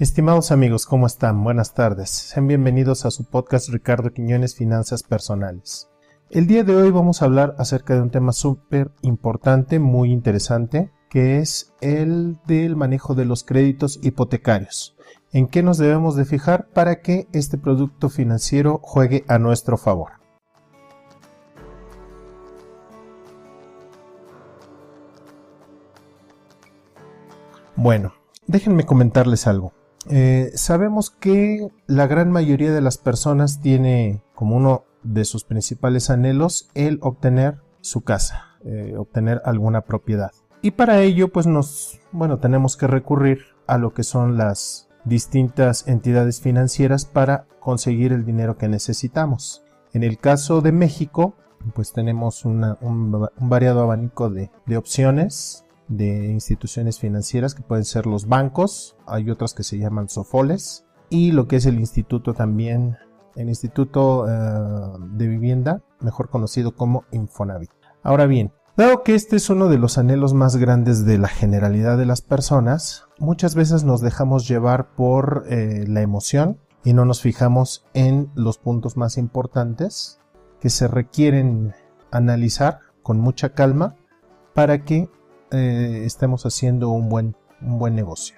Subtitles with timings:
[0.00, 1.42] Estimados amigos, ¿cómo están?
[1.42, 2.10] Buenas tardes.
[2.10, 5.88] Sean bienvenidos a su podcast Ricardo Quiñones Finanzas Personales.
[6.30, 10.92] El día de hoy vamos a hablar acerca de un tema súper importante, muy interesante,
[11.10, 14.96] que es el del manejo de los créditos hipotecarios.
[15.32, 20.12] ¿En qué nos debemos de fijar para que este producto financiero juegue a nuestro favor?
[27.74, 28.12] Bueno,
[28.46, 29.72] déjenme comentarles algo.
[30.10, 36.10] Eh, sabemos que la gran mayoría de las personas tiene como uno de sus principales
[36.10, 40.30] anhelos el obtener su casa, eh, obtener alguna propiedad.
[40.62, 45.86] Y para ello, pues nos, bueno, tenemos que recurrir a lo que son las distintas
[45.86, 49.64] entidades financieras para conseguir el dinero que necesitamos.
[49.92, 51.34] En el caso de México,
[51.74, 58.96] pues tenemos un, variado abanico de opciones de instituciones financieras que pueden ser los bancos,
[59.06, 62.96] hay otras que se llaman sofoles y lo que es el instituto también,
[63.36, 67.70] el Instituto eh, de Vivienda, mejor conocido como Infonavit.
[68.02, 71.96] Ahora bien, dado que este es uno de los anhelos más grandes de la generalidad
[71.96, 77.20] de las personas, muchas veces nos dejamos llevar por eh, la emoción y no nos
[77.20, 80.20] fijamos en los puntos más importantes
[80.60, 81.74] que se requieren
[82.10, 83.96] analizar con mucha calma
[84.54, 85.08] para que
[85.50, 88.36] eh, estemos haciendo un buen, un buen negocio.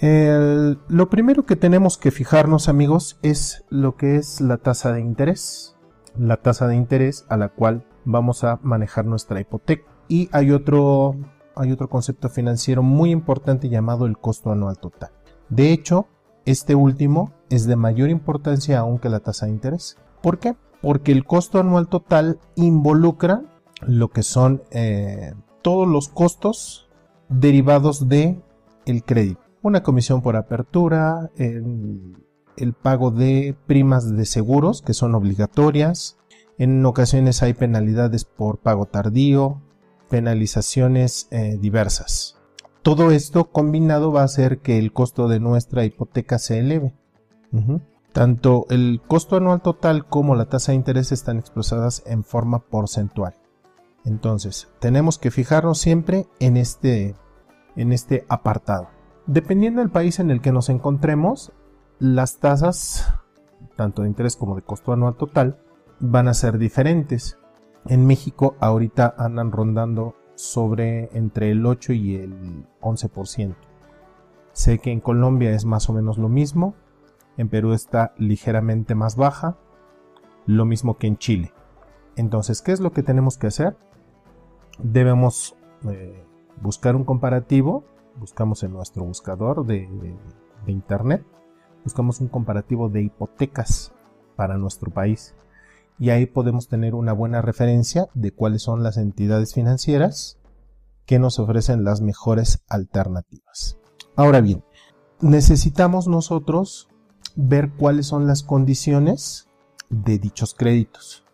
[0.00, 5.76] lo primero que tenemos que fijarnos amigos es lo que es la tasa de interés.
[6.18, 9.84] La tasa de interés a la cual vamos a manejar nuestra hipoteca.
[10.08, 11.16] Y hay otro,
[11.54, 15.10] hay otro concepto financiero muy importante llamado el costo anual total.
[15.48, 16.06] De hecho,
[16.46, 19.98] este último es de mayor importancia aún que la tasa de interés.
[20.22, 20.56] ¿Por qué?
[20.80, 23.42] Porque el costo anual total involucra
[23.82, 25.34] lo que son eh,
[25.66, 26.88] todos los costos
[27.28, 28.40] derivados de
[28.84, 29.40] el crédito.
[29.62, 32.14] Una comisión por apertura, el,
[32.56, 36.18] el pago de primas de seguros que son obligatorias.
[36.56, 39.60] En ocasiones hay penalidades por pago tardío,
[40.08, 42.38] penalizaciones eh, diversas.
[42.82, 46.94] Todo esto combinado va a hacer que el costo de nuestra hipoteca se eleve.
[48.12, 53.34] Tanto el costo anual total como la tasa de interés están expresadas en forma porcentual.
[54.06, 57.16] Entonces, tenemos que fijarnos siempre en este,
[57.74, 58.88] en este apartado.
[59.26, 61.52] Dependiendo del país en el que nos encontremos,
[61.98, 63.12] las tasas,
[63.74, 65.58] tanto de interés como de costo anual total,
[65.98, 67.36] van a ser diferentes.
[67.86, 73.56] En México ahorita andan rondando sobre entre el 8 y el 11%.
[74.52, 76.76] Sé que en Colombia es más o menos lo mismo,
[77.36, 79.58] en Perú está ligeramente más baja,
[80.46, 81.52] lo mismo que en Chile.
[82.14, 83.76] Entonces, ¿qué es lo que tenemos que hacer?
[84.78, 85.56] Debemos
[85.88, 86.24] eh,
[86.60, 87.84] buscar un comparativo,
[88.18, 89.88] buscamos en nuestro buscador de,
[90.66, 91.24] internet,
[91.84, 93.92] buscamos un comparativo de hipotecas
[94.34, 95.34] para nuestro país
[95.98, 100.38] y ahí podemos tener una buena referencia de cuáles son las entidades financieras
[101.06, 103.78] que nos ofrecen las mejores alternativas.
[104.16, 104.64] Ahora bien,
[105.20, 106.88] necesitamos nosotros
[107.36, 109.48] ver cuáles son las condiciones
[109.88, 111.24] de dichos créditos.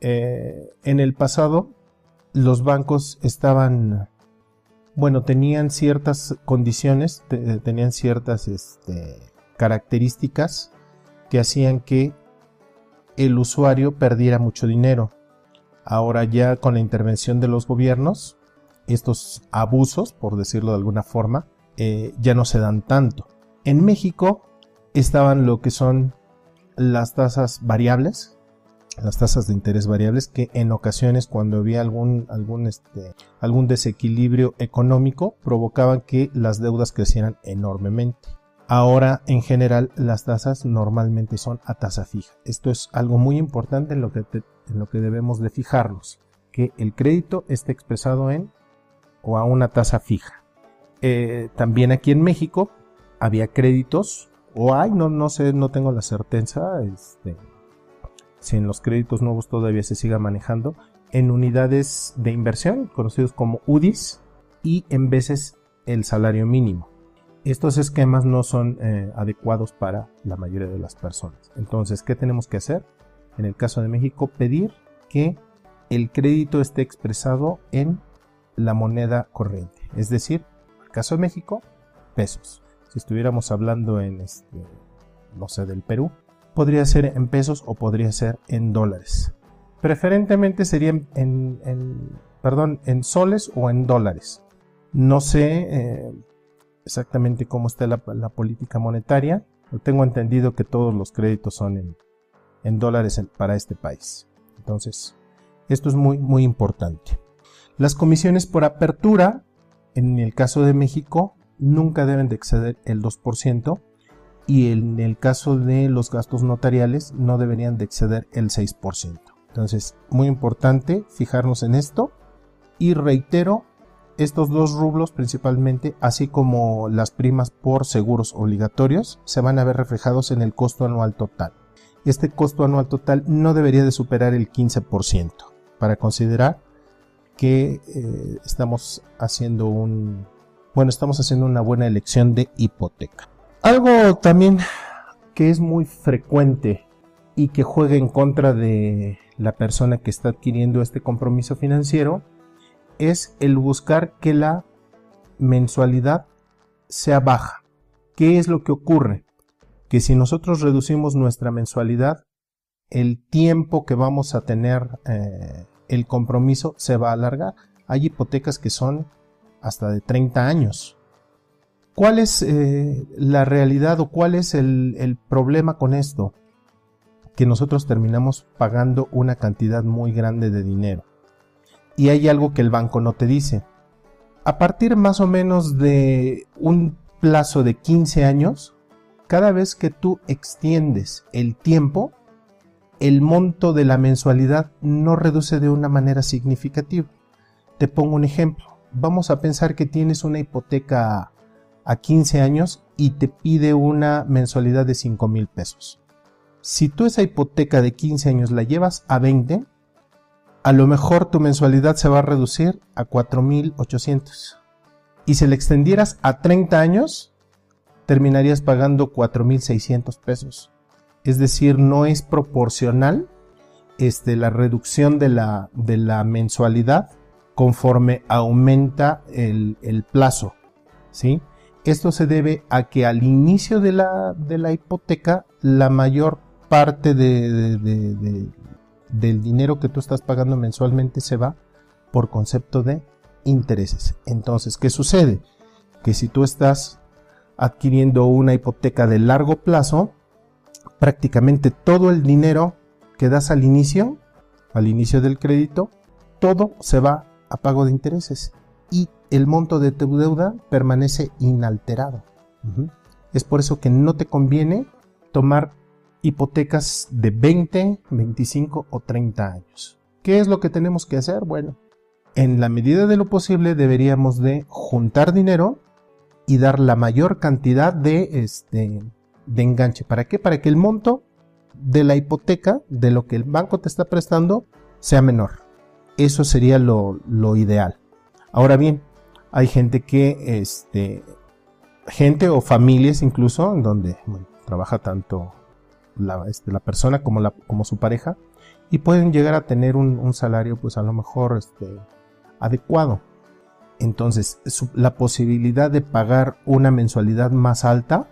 [0.00, 1.70] Eh, en el pasado
[2.38, 4.08] los bancos estaban,
[4.94, 7.24] bueno, tenían ciertas condiciones,
[7.64, 10.72] tenían ciertas este, características
[11.30, 12.14] que hacían que
[13.16, 15.10] el usuario perdiera mucho dinero.
[15.84, 18.38] Ahora ya con la intervención de los gobiernos,
[18.86, 23.26] estos abusos, por decirlo de alguna forma, eh, ya no se dan tanto.
[23.64, 24.42] En México
[24.94, 26.14] estaban lo que son
[26.76, 28.37] las tasas variables,
[29.02, 34.54] las tasas de interés variables que en ocasiones cuando había algún, algún, este, algún desequilibrio
[34.58, 38.28] económico provocaban que las deudas crecieran enormemente.
[38.66, 42.34] Ahora en general las tasas normalmente son a tasa fija.
[42.44, 46.20] Esto es algo muy importante en lo que, en lo que debemos de fijarnos,
[46.52, 48.52] que el crédito esté expresado en
[49.22, 50.44] o a una tasa fija.
[51.00, 52.70] Eh, también aquí en México
[53.20, 57.36] había créditos o hay, no, no sé, no tengo la certeza, este,
[58.40, 60.74] si en los créditos nuevos todavía se siga manejando,
[61.12, 64.20] en unidades de inversión, conocidos como UDIs,
[64.62, 65.56] y en veces
[65.86, 66.90] el salario mínimo.
[67.44, 71.52] Estos esquemas no son eh, adecuados para la mayoría de las personas.
[71.56, 72.84] Entonces, ¿qué tenemos que hacer?
[73.38, 74.72] En el caso de México, pedir
[75.08, 75.38] que
[75.88, 78.00] el crédito esté expresado en
[78.56, 79.80] la moneda corriente.
[79.96, 80.44] Es decir,
[80.76, 81.62] en el caso de México,
[82.14, 82.62] pesos.
[82.88, 84.58] Si estuviéramos hablando en, este,
[85.36, 86.10] no sé, del Perú,
[86.58, 89.32] podría ser en pesos o podría ser en dólares.
[89.80, 92.18] Preferentemente sería en,
[93.02, 94.42] soles o en dólares.
[94.92, 96.12] No sé eh,
[96.84, 97.98] exactamente cómo está la,
[98.30, 99.46] política monetaria.
[99.84, 101.94] tengo entendido que todos los créditos son
[102.64, 104.26] en, dólares para este país.
[104.56, 105.14] Entonces,
[105.68, 107.20] esto es muy, muy importante.
[107.76, 109.44] Las comisiones por apertura,
[109.94, 113.80] en el caso de México, nunca deben de exceder el 2%
[114.48, 119.20] y en el caso de los gastos notariales no deberían de exceder el 6%.
[119.48, 122.12] Entonces, muy importante fijarnos en esto
[122.78, 123.64] y reitero,
[124.16, 129.76] estos dos rublos principalmente, así como las primas por seguros obligatorios, se van a ver
[129.76, 131.52] reflejados en el costo anual total.
[132.06, 135.32] Este costo anual total no debería de superar el 15%
[135.78, 136.60] para considerar
[137.36, 140.26] que eh, estamos haciendo un
[140.74, 143.28] bueno, estamos haciendo una buena elección de hipoteca.
[143.62, 144.58] Algo también
[145.34, 146.86] que es muy frecuente
[147.36, 152.22] y que juega en contra de la persona que está adquiriendo este compromiso financiero
[152.98, 154.64] es el buscar que la
[155.38, 156.26] mensualidad
[156.88, 157.62] sea baja.
[158.16, 159.24] ¿Qué es lo que ocurre?
[159.88, 162.24] Que si nosotros reducimos nuestra mensualidad,
[162.90, 167.54] el tiempo que vamos a tener eh, el compromiso se va a alargar.
[167.86, 169.06] Hay hipotecas que son
[169.60, 170.97] hasta de 30 años.
[171.98, 176.32] ¿Cuál es eh, la realidad o cuál es el problema con esto?
[177.34, 181.02] Que nosotros terminamos pagando una cantidad muy grande de dinero.
[181.96, 183.64] Y hay algo que el banco no te dice.
[184.44, 188.76] A partir más o menos de un plazo de 15 años,
[189.26, 192.12] cada vez que tú extiendes el tiempo,
[193.00, 197.08] el monto de la mensualidad no reduce de una manera significativa.
[197.76, 201.32] Te pongo un ejemplo vamos a pensar que tienes una hipoteca
[201.88, 205.98] a 15 años y te pide una mensualidad de 5 mil pesos.
[206.60, 209.64] Si tú esa hipoteca de 15 años la llevas a 20,
[210.62, 214.58] a lo mejor tu mensualidad se va a reducir a 4.800.
[215.24, 217.32] Y si la extendieras a 30 años,
[218.04, 220.70] terminarías pagando 4.600 pesos.
[221.24, 223.28] Es decir, no es proporcional
[223.96, 227.10] este, la reducción de la, de la mensualidad
[227.54, 230.52] conforme aumenta el, plazo.
[231.12, 231.40] ¿sí?
[231.88, 236.38] Esto se debe a que al inicio de la, de la hipoteca la mayor
[236.68, 237.78] parte de,
[239.08, 241.56] del dinero que tú estás pagando mensualmente se va
[242.12, 243.02] por concepto de
[243.44, 244.16] intereses.
[244.26, 245.40] Entonces, ¿qué sucede?
[246.02, 247.00] Que si tú estás
[247.56, 250.12] adquiriendo una hipoteca de largo plazo,
[250.98, 252.76] prácticamente todo el dinero
[253.16, 254.18] que das al inicio,
[254.74, 255.88] al inicio del crédito,
[256.38, 258.52] todo se va a pago de intereses
[258.90, 262.22] y el monto de tu deuda permanece inalterado.
[263.32, 264.86] Es por eso que no te conviene
[265.32, 265.72] tomar
[266.22, 269.98] hipotecas de 20, 25 o 30 años.
[270.22, 271.44] ¿Qué es lo que tenemos que hacer?
[271.44, 271.76] Bueno,
[272.34, 275.78] en la medida de lo posible deberíamos de juntar dinero
[276.46, 279.02] y dar la mayor cantidad de, este,
[279.46, 280.04] de enganche.
[280.04, 280.38] ¿Para qué?
[280.38, 281.22] Para que el monto
[281.74, 284.66] de la hipoteca, de lo que el banco te está prestando,
[285.00, 285.62] sea menor.
[286.16, 287.20] Eso sería lo,
[287.56, 287.98] ideal.
[288.52, 289.02] Ahora bien,
[289.50, 291.24] hay gente que, este,
[292.06, 294.16] gente o familias incluso, en donde
[294.64, 295.52] trabaja tanto
[296.16, 298.36] la, este, la persona como, la, como su pareja,
[298.90, 301.98] y pueden llegar a tener un, salario, pues a lo mejor este,
[302.58, 303.20] adecuado.
[303.98, 304.60] Entonces,
[304.94, 308.28] la posibilidad de pagar una mensualidad más alta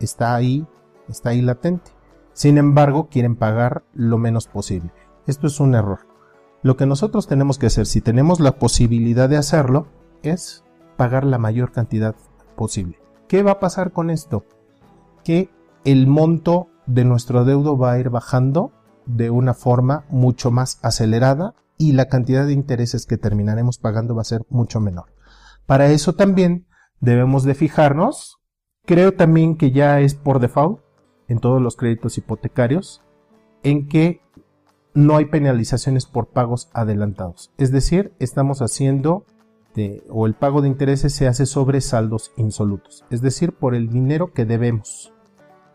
[0.00, 0.66] está ahí,
[1.08, 1.90] está ahí latente.
[2.32, 4.92] Sin embargo, quieren pagar lo menos posible.
[5.26, 6.06] Esto es un error.
[6.62, 9.88] Lo que nosotros tenemos que hacer, si tenemos la posibilidad de hacerlo,
[10.22, 10.64] es
[10.96, 12.14] pagar la mayor cantidad
[12.56, 12.98] posible.
[13.28, 14.44] ¿Qué va a pasar con esto?
[15.24, 15.50] Que
[15.84, 18.72] el monto de nuestro deudo va a ir bajando
[19.06, 24.22] de una forma mucho más acelerada y la cantidad de intereses que terminaremos pagando va
[24.22, 25.06] a ser mucho menor.
[25.66, 26.66] Para eso también
[27.00, 28.38] debemos de fijarnos,
[28.84, 30.80] creo también que ya es por default
[31.28, 33.02] en todos los créditos hipotecarios,
[33.62, 34.22] en que
[34.94, 37.52] no hay penalizaciones por pagos adelantados.
[37.58, 39.26] Es decir, estamos haciendo
[40.08, 44.32] o el pago de intereses se hace sobre saldos insolutos, es decir, por el dinero
[44.32, 45.12] que debemos.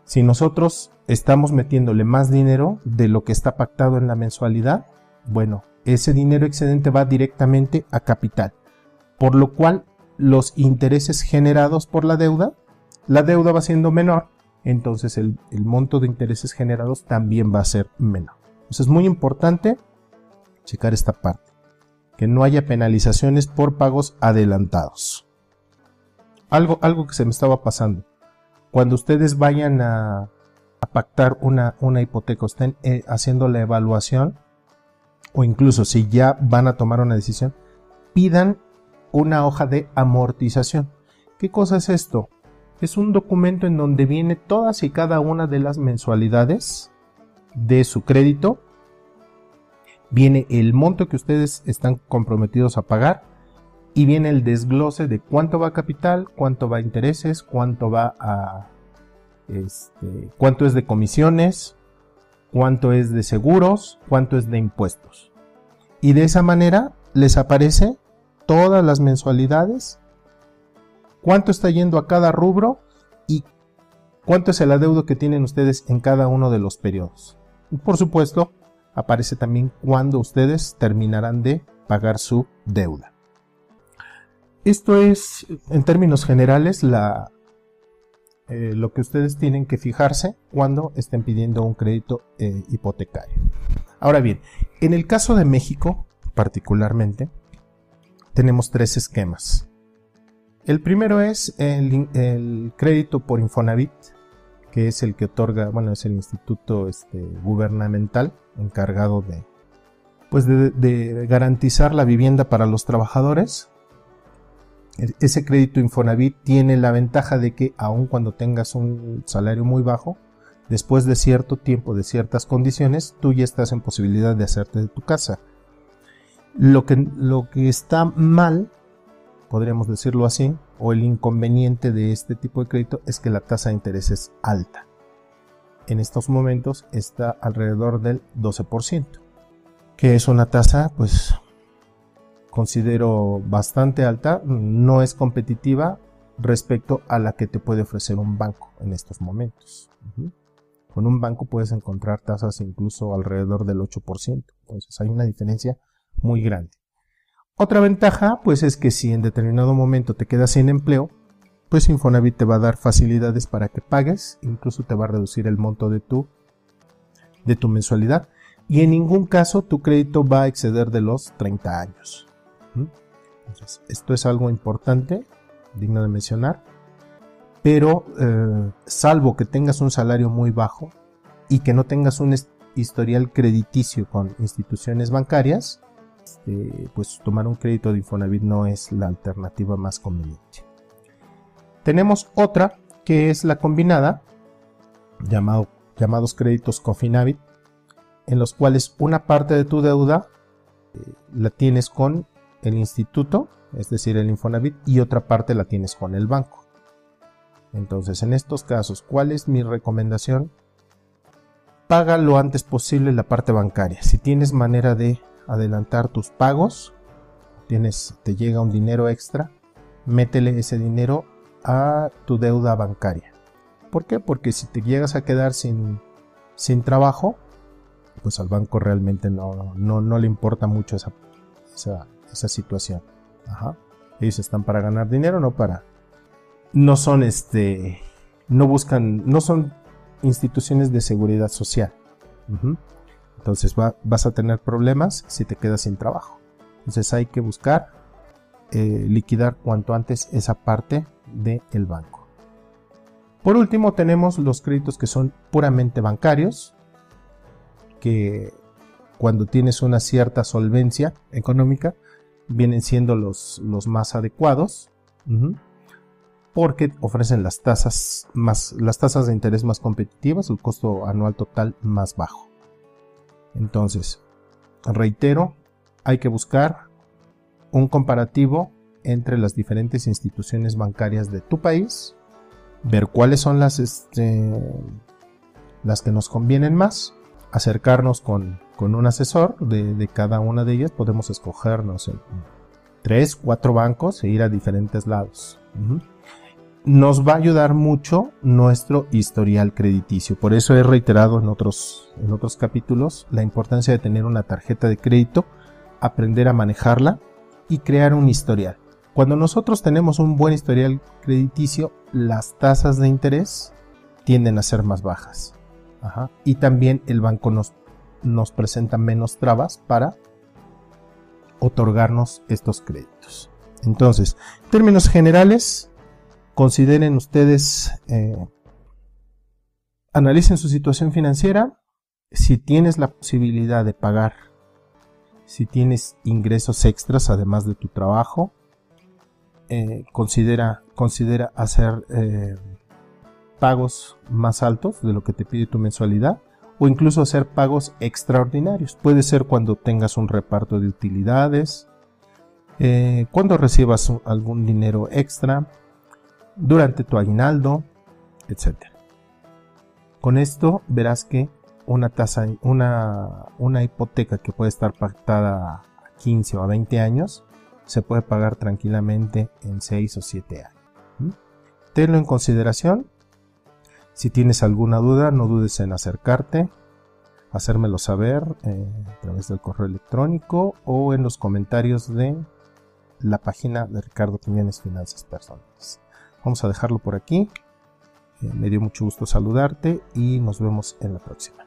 [0.04, 4.86] Si nosotros estamos metiéndole más dinero de lo que está pactado en la mensualidad,
[5.26, 8.52] bueno, ese dinero excedente va directamente a capital,
[9.18, 9.84] por lo cual
[10.16, 12.52] los intereses generados por la deuda,
[13.06, 14.28] la deuda va siendo menor,
[14.64, 18.44] entonces el, el monto de intereses generados también va a ser menor
[18.80, 19.78] es muy importante
[20.64, 21.43] checar esta parte.
[22.16, 25.26] Que no haya penalizaciones por pagos adelantados.
[26.50, 28.04] Algo, algo que se me estaba pasando.
[28.70, 30.30] Cuando ustedes vayan a,
[30.92, 34.38] pactar una, una, hipoteca, estén eh, haciendo la evaluación,
[35.32, 37.54] o incluso si ya van a tomar una decisión,
[38.12, 38.58] pidan
[39.12, 40.90] una hoja de amortización.
[41.38, 42.28] ¿Qué cosa es esto?
[42.80, 46.90] Es un documento en donde viene todas y cada una de las mensualidades
[47.54, 48.58] de su crédito.
[50.14, 53.24] Viene el monto que ustedes están comprometidos a pagar
[53.94, 58.14] y viene el desglose de cuánto va a capital, cuánto va a intereses, cuánto va
[58.20, 58.68] a
[59.48, 61.74] este, cuánto es de comisiones,
[62.52, 65.32] cuánto es de seguros, cuánto es de impuestos.
[66.00, 67.98] Y de esa manera les aparece
[68.46, 69.98] todas las mensualidades,
[71.22, 72.78] cuánto está yendo a cada rubro
[73.26, 73.42] y
[74.24, 77.36] cuánto es el adeudo que tienen ustedes en cada uno de los periodos.
[77.72, 78.52] Y por supuesto,
[78.94, 83.12] aparece también cuándo ustedes terminarán de pagar su deuda.
[84.64, 91.62] Esto es, en términos generales, eh, lo que ustedes tienen que fijarse cuando estén pidiendo
[91.62, 93.36] un crédito eh, hipotecario.
[94.00, 94.40] Ahora bien,
[94.80, 97.28] en el caso de México, particularmente,
[98.32, 99.68] tenemos tres esquemas.
[100.66, 103.92] El primero es el, crédito por Infonavit,
[104.74, 109.46] que es el que otorga, bueno, es el instituto este, gubernamental encargado de,
[110.30, 113.70] pues de garantizar la vivienda para los trabajadores
[115.20, 120.16] ese crédito Infonavit tiene la ventaja de que aun cuando tengas un salario muy bajo,
[120.68, 124.88] después de cierto tiempo, de ciertas condiciones, tú ya estás en posibilidad de hacerte de
[124.88, 125.40] tu casa.
[126.56, 128.70] Lo que, lo que está mal,
[129.48, 133.68] podríamos decirlo así, o el inconveniente de este tipo de crédito es que la tasa
[133.68, 134.86] de interés es alta.
[135.86, 139.06] En estos momentos está alrededor del 12%,
[139.96, 141.34] que es una tasa pues
[142.50, 145.98] considero bastante alta, no es competitiva
[146.38, 149.90] respecto a la que te puede ofrecer un banco en estos momentos.
[150.92, 155.76] Con un banco puedes encontrar tasas incluso alrededor del 8%, entonces hay una diferencia
[156.22, 156.70] muy grande.
[157.56, 161.10] Otra ventaja, pues es que si en determinado momento te quedas sin empleo,
[161.68, 165.46] pues Infonavit te va a dar facilidades para que pagues, incluso te va a reducir
[165.46, 166.26] el monto de tu,
[167.44, 168.28] de tu mensualidad.
[168.66, 172.26] Y en ningún caso tu crédito va a exceder de los 30 años.
[173.88, 175.24] Esto es algo importante,
[175.74, 176.64] digno de mencionar,
[177.62, 180.90] pero eh, salvo que tengas un salario muy bajo
[181.48, 182.34] y que no tengas un
[182.74, 185.83] historial crediticio con instituciones bancarias,
[186.24, 190.64] este, pues tomar un crédito de Infonavit no es la alternativa más conveniente.
[191.82, 194.22] Tenemos otra que es la combinada,
[195.20, 197.38] llamado, llamados créditos Cofinavit,
[198.26, 200.28] en los cuales una parte de tu deuda
[200.94, 202.26] eh, la tienes con
[202.62, 206.64] el instituto, es decir, el Infonavit, y otra parte la tienes con el banco.
[207.74, 210.50] Entonces, en estos casos, ¿cuál es mi recomendación?
[211.86, 214.02] Paga lo antes posible la parte bancaria.
[214.02, 216.94] Si tienes manera de adelantar tus pagos,
[217.66, 219.50] tienes, te llega un dinero extra,
[220.06, 221.24] métele ese dinero
[221.64, 223.32] a tu deuda bancaria.
[223.90, 224.20] ¿Por qué?
[224.20, 226.00] Porque si te llegas a quedar sin,
[226.56, 227.36] sin trabajo,
[228.22, 231.12] pues al banco realmente no, no, no le importa mucho esa,
[232.32, 233.02] esa, situación.
[234.20, 235.84] Ellos están para ganar dinero, no para.
[236.72, 238.00] No son este.
[238.48, 239.26] No buscan.
[239.26, 239.72] No son
[240.22, 241.92] instituciones de seguridad social.
[243.44, 246.40] Entonces vas a tener problemas si te quedas sin trabajo.
[246.78, 247.88] Entonces hay que buscar
[248.70, 252.26] eh, liquidar cuanto antes esa parte del banco.
[253.42, 256.74] Por último tenemos los créditos que son puramente bancarios,
[258.00, 258.54] que
[259.18, 261.94] cuando tienes una cierta solvencia económica,
[262.48, 264.90] vienen siendo los, los más adecuados
[266.54, 271.74] porque ofrecen las tasas más las tasas de interés más competitivas, el costo anual total
[271.82, 272.53] más bajo.
[273.54, 274.22] Entonces,
[274.84, 275.54] reitero,
[276.04, 276.88] hay que buscar
[277.70, 278.70] un comparativo
[279.02, 282.16] entre las diferentes instituciones bancarias de tu país,
[282.82, 284.50] ver cuáles son las, este,
[285.82, 287.14] las que nos convienen más,
[287.52, 292.20] acercarnos con con un asesor de, cada una de ellas podemos escogernos en
[293.02, 295.60] tres, cuatro bancos e ir a diferentes lados.
[296.84, 300.38] Nos va a ayudar mucho nuestro historial crediticio.
[300.38, 304.88] Por eso he reiterado en otros, en otros capítulos la importancia de tener una tarjeta
[304.88, 305.46] de crédito,
[306.00, 307.20] aprender a manejarla
[307.68, 308.76] y crear un historial.
[309.14, 313.72] Cuando nosotros tenemos un buen historial crediticio, las tasas de interés
[314.24, 315.54] tienden a ser más bajas.
[316.44, 317.72] Y también el banco nos
[318.24, 320.16] nos presenta menos trabas para
[321.60, 323.50] otorgarnos estos créditos.
[323.84, 325.90] Entonces, en términos generales,
[326.54, 328.36] consideren ustedes, eh,
[330.12, 331.80] analicen su situación financiera,
[332.30, 334.34] si tienes la posibilidad de pagar,
[335.44, 338.52] si tienes ingresos extras además de tu trabajo,
[339.68, 342.56] eh, considera, considera hacer eh,
[343.58, 346.40] pagos más altos de lo que te pide tu mensualidad
[346.78, 348.96] o incluso hacer pagos extraordinarios.
[349.00, 351.88] Puede ser cuando tengas un reparto de utilidades,
[353.30, 355.68] cuando recibas algún dinero extra,
[356.56, 357.84] durante tu aguinaldo,
[358.48, 358.76] etc.
[360.20, 361.48] Con esto verás que
[361.86, 365.82] una tasa, una, una hipoteca que puede estar pactada a
[366.18, 367.44] 15 o a 20 años,
[367.84, 370.74] se puede pagar tranquilamente en 6 o 7 años.
[371.92, 373.06] Tenlo en consideración.
[374.14, 376.68] Si tienes alguna duda, no dudes en acercarte,
[377.52, 382.36] hacérmelo saber eh, a través del correo electrónico o en los comentarios de
[383.20, 386.00] la página de Ricardo Quiñones Finanzas Personales.
[386.44, 387.48] Vamos a dejarlo por aquí.
[388.42, 391.64] Eh, me dio mucho gusto saludarte y nos vemos en la próxima.